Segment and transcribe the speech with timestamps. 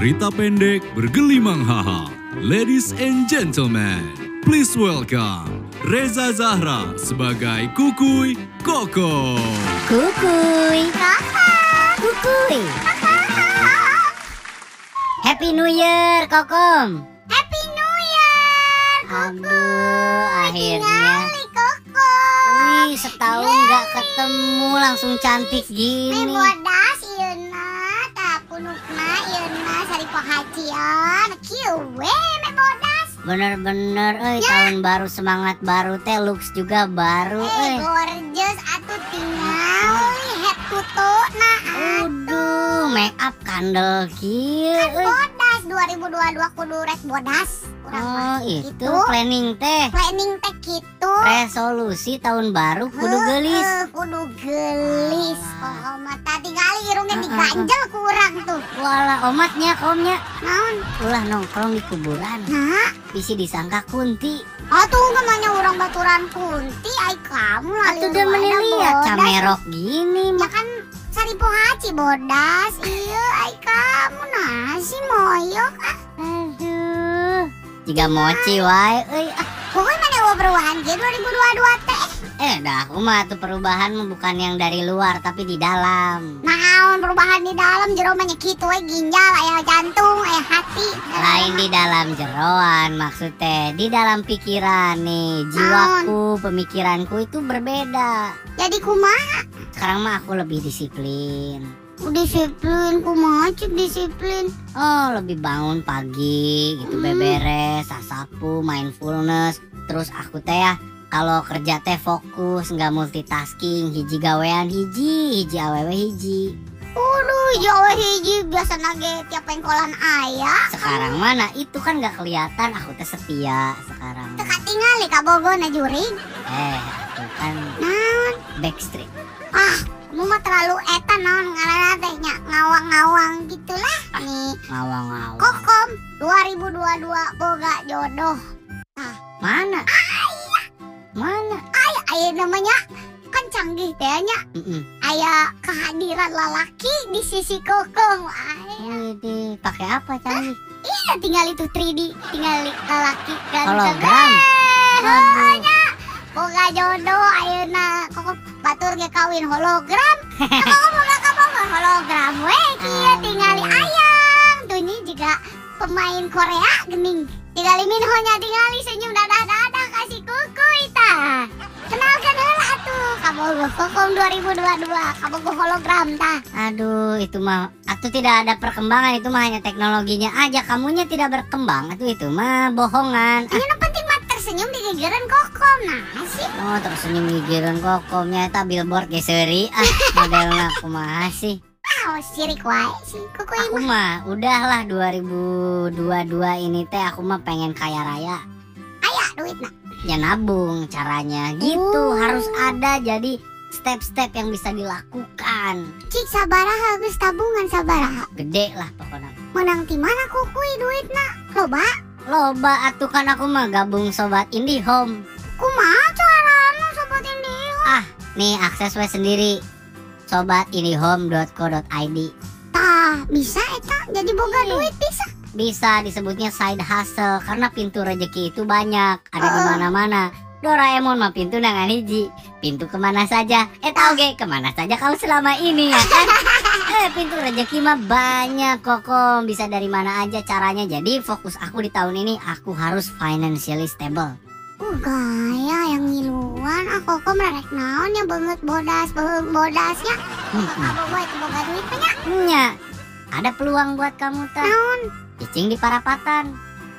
[0.00, 2.08] cerita pendek bergelimang haha.
[2.40, 4.00] Ladies and gentlemen,
[4.40, 8.32] please welcome Reza Zahra sebagai Kukuy
[8.64, 9.36] Koko.
[9.92, 10.88] Kukuy.
[12.00, 12.64] Kukuy.
[15.20, 17.04] Happy New Year, Kokom.
[17.28, 21.28] Happy New Year, Aduh, akhirnya.
[21.28, 22.12] Kali Koko.
[22.88, 26.24] Wih, setahun nggak ketemu langsung cantik gini.
[26.24, 26.69] bodas Yuna,
[30.20, 31.32] Pahacian.
[31.40, 32.12] Kiwe
[32.44, 33.08] me bodas.
[33.24, 37.76] Bener-bener, eh tahun baru semangat baru teh looks juga baru, Eh, eh.
[37.80, 39.96] gorgeous atuh tinggal
[40.44, 41.60] head tutu nah
[42.04, 44.76] Uduh, make up kandel kieu.
[45.72, 45.96] Kan euy.
[45.96, 47.50] bodas 2022 kudu rek bodas.
[47.80, 48.92] Urang Oh, mah itu Itu.
[49.06, 49.84] planning teh.
[49.90, 51.12] planning teh kitu.
[51.20, 53.60] Resolusi tahun baru kudu gelis.
[53.60, 55.40] Heuh, kudu gelis.
[55.58, 55.90] Alah.
[55.90, 58.60] Oh, mata tinggal irungnya Ah, ah, diganjel kurang tuh.
[58.76, 60.16] Walah, omatnya komnya.
[60.40, 60.74] Naon?
[61.02, 62.40] Ulah nongkrong di kuburan.
[62.46, 64.38] Nah, Bisi disangka kunti.
[64.70, 68.26] atuh ke mana orang baturan kunti ai kamu lalu udah
[68.62, 70.30] lihat camerok gini.
[70.30, 70.66] Ya kan
[71.10, 72.74] sari pohaci bodas.
[72.82, 75.96] Iya, ai kamu nasi moyok ah.
[76.22, 77.42] Aduh.
[77.86, 79.28] Jika mochi wae euy.
[79.34, 82.04] Ah, Pokoknya mana gua perubahan ge 2022 teh.
[82.40, 86.42] Eh, dah aku mah tuh perubahan mah bukan yang dari luar tapi di dalam.
[86.42, 90.88] Naon perubahan di dalam jero mah nya kitu we ginjal aya jantung aya hati.
[91.14, 99.49] Lain di dalam jeroan maksudnya di dalam pikiran nih jiwaku pemikiranku itu berbeda Jadi kumaha?
[99.80, 101.64] Sekarang mah aku lebih disiplin
[102.02, 104.48] Disiplin kumaha cik disiplin.
[104.72, 107.04] oh lebih bangun pagi gitu Hmm.
[107.06, 110.76] beberes sasapu mindfulness terus aku teh ya
[111.08, 116.52] kalau kerja teh fokus nggak multitasking hiji gawean hiji hiji awewe hiji
[116.90, 120.68] Udah jauh hiji biasa nage tiap pengkolan ayah.
[120.68, 125.68] sekarang mana itu kan nggak kelihatan aku teh setia sekarang Teka tinggal di kabogo na
[125.68, 126.14] juring.
[126.46, 128.34] eh aku kan Naon?
[128.58, 129.08] backstreet
[129.50, 129.76] Ah,
[130.10, 133.98] kamu mah terlalu eta naon ngaranna teh nya ngawang-ngawang gitulah.
[134.22, 135.88] Nih, ngawang-ngawang Kokom
[136.22, 138.38] 2022 boga jodoh.
[139.42, 139.80] Mana?
[141.16, 141.58] Mana?
[142.10, 142.76] Aya namanya
[143.30, 144.38] kan canggih teh nya.
[144.54, 144.82] Mm-mm.
[145.02, 148.30] Aya kehadiran lalaki di sisi Kokom.
[148.30, 150.54] Ay, Widih, pakai apa canggih?
[150.80, 152.00] ya tinggal itu 3D,
[152.30, 152.56] tinggal
[152.86, 153.98] lalaki ganteng.
[153.98, 154.30] Hologram.
[155.00, 155.58] Eh.
[156.30, 157.09] Boga jodoh
[159.20, 160.16] kawin hologram.
[161.20, 164.56] Kaboga hologram we kieu tingali ayang.
[164.64, 165.36] Tuh ini juga
[165.76, 167.28] pemain Korea gening.
[167.52, 171.44] Tinggali Minho nya tinggali senyum dadah-dadah kasih kukuy tah.
[171.92, 174.88] Kenalkan heula atuh kabogo Kokom 2022
[175.20, 176.38] kabogo hologram tah.
[176.56, 180.64] Aduh, itu mah atau tidak ada perkembangan itu mah hanya teknologinya aja.
[180.64, 181.92] Kamunya tidak berkembang.
[181.92, 183.52] Itu itu mah bohongan.
[183.52, 183.78] Ah, Ini mah
[184.40, 186.48] tersenyum di gegeran Kokom nah sih.
[186.64, 189.84] oh, terus senyum gigiran kokomnya eta billboard geseri ah
[190.16, 191.60] modelnya aku mah sih.
[191.84, 195.92] Ah, sirik wae sih kukuy Aku mah udahlah 2022
[196.56, 198.40] ini teh aku mah pengen kaya raya.
[199.04, 199.68] aya duit nah.
[200.08, 202.16] Ya nabung caranya gitu Oh.
[202.16, 203.36] harus ada jadi
[203.76, 205.84] step-step yang bisa dilakukan.
[206.08, 208.24] Cik sabaraha geus tabungan sabaraha.
[208.32, 209.28] Gede lah pokoknya.
[209.52, 211.26] Menang di mana kukuy duitna?
[211.52, 211.84] Loba?
[212.28, 215.24] Loba atuh kan aku mah gabung sobat IndiHome.
[215.56, 217.56] Kumaha carana sobat ini?
[218.36, 219.54] Nih akses we sendiri.
[220.30, 222.18] sobatindihome.co.id
[222.70, 224.68] Tah, bisa eta jadi boga Ih.
[224.70, 225.24] duit bisa.
[225.50, 229.66] Bisa disebutnya side hustle karena pintu rezeki itu banyak, ada di Heeh.
[229.74, 230.30] mana-mana.
[230.62, 232.30] Doraemon mah pintu nangan hiji,
[232.62, 233.66] pintu ke mana saja.
[233.82, 236.26] Eh tau ge ke mana saja kau selama ini ya kan?
[237.00, 239.48] eh pintu rezeki mah banyak kok, Kom.
[239.48, 240.84] bisa dari mana aja caranya.
[240.84, 244.36] Jadi fokus aku di tahun ini aku harus financially stable.
[244.76, 250.16] Uh, gaya yang ngiluan aku kok merek naon yang banget bodas, banget bodasnya.
[250.52, 252.14] Hmm, Apa boga duit banyak?
[252.44, 252.64] Nya,
[253.32, 254.68] ada peluang buat kamu tah.
[254.68, 255.00] Naon?
[255.40, 256.52] Cicing di parapatan.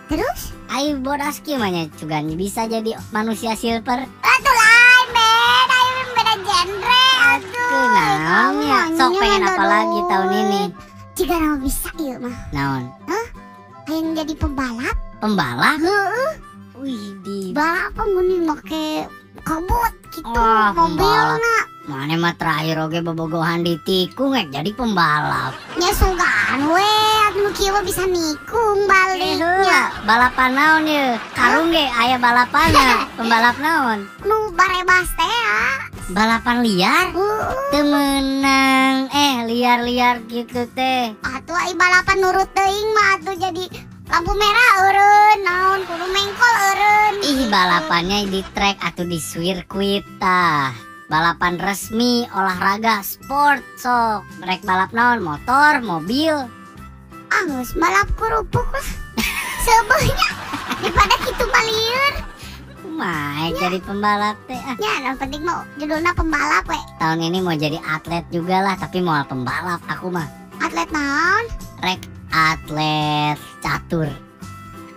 [0.10, 0.50] Terus?
[0.74, 4.02] Ayo bodas gimana juga bisa jadi manusia silver.
[4.26, 4.56] Atuh
[11.14, 12.36] Jika nama bisa iya mah.
[12.52, 12.84] Naon?
[13.86, 14.96] Yang jadi pembalap?
[15.20, 15.78] Pembalap?
[15.78, 16.32] Heeh.
[16.74, 19.06] Wih di Balap mending make
[19.44, 21.58] kabut gitu Wah, mobilna.
[21.84, 25.54] mana mah terakhir oge bobogohan di tikung eh, jadi pembalap.
[25.76, 26.90] Ya sugan we,
[27.28, 29.36] anu kieu bisa nikung Eh, baliknya.
[29.38, 31.06] heula, balapan naon ye?
[31.32, 34.00] Karung ge aya balapana, pembalap naon?
[34.24, 35.91] Nu barebas teh ya.
[36.10, 37.14] Balapan liar?
[37.14, 39.06] Uh, Temenang.
[39.14, 41.14] Eh, liar-liar gitu teh.
[41.22, 43.66] atuh ai balapan nurut teuing mah atuh jadi
[44.10, 47.14] lampu merah eureun naon kudu mengkol eureun.
[47.22, 50.74] Ih, balapannya di track atau di sirkuit tah.
[51.06, 54.26] Balapan resmi olahraga sport sok.
[54.42, 56.34] Rek balap naon motor, mobil.
[57.32, 58.88] Angus balap kerupuk lah.
[59.68, 60.30] Sebeuhnya
[60.82, 61.46] daripada kitu
[63.02, 63.34] mah.
[63.42, 64.60] Kumaha jadi pembalap teh.
[64.60, 66.78] Ah, Ya, yang penting mau judulnya pembalap we.
[66.98, 70.30] tahun ini mau jadi atlet juga lah, tapi mau pembalap aku mah.
[70.58, 71.46] Atlet naon?
[71.82, 72.02] Rek
[72.32, 74.06] atlet catur.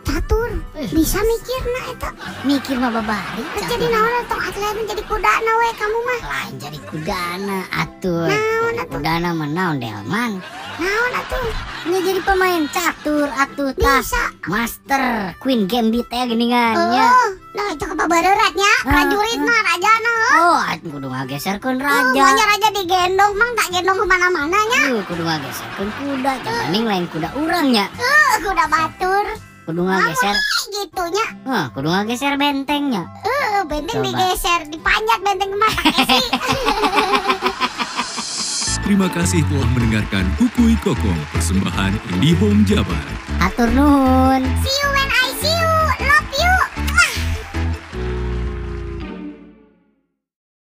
[0.05, 0.51] Catur.
[0.75, 2.11] Eh, Bisa mikirna eta.
[2.45, 3.43] mikir mah babari.
[3.59, 6.21] Jadi naon atau atlet jadi kudana we kamu mah.
[6.23, 8.93] lain jadi kudana atur Naon atuh?
[8.93, 10.33] kudana menaun delman
[10.77, 11.49] Naon atuh?
[11.85, 14.25] Ini jadi pemain catur atuh tah Bisa.
[14.45, 15.03] master
[15.37, 17.85] queen gambit ya geningannya Oh, nah itu.
[17.85, 18.09] Ah,
[18.83, 20.25] Prajurit mah raja nah.
[20.35, 24.81] oh atuh kudu ngageserkeun Oh, raja maunya raja digendong mang tak gendong ke mana-mana nya.
[24.87, 29.25] Aduh, kudu ngageserkeun kuda jangan lain kuda urangnya Eh, kuda batur.
[29.65, 31.27] kudu ngageser Kayak gitunya.
[31.45, 34.07] Hah, kudu ngageser bentengnya Eh, benteng Coba.
[34.07, 36.25] digeser, dipanjat benteng pakai sih.
[38.85, 43.01] Terima kasih telah mendengarkan Kukui Kokong persembahan IndiHome Jabar.
[43.41, 45.04] atur nuhun See you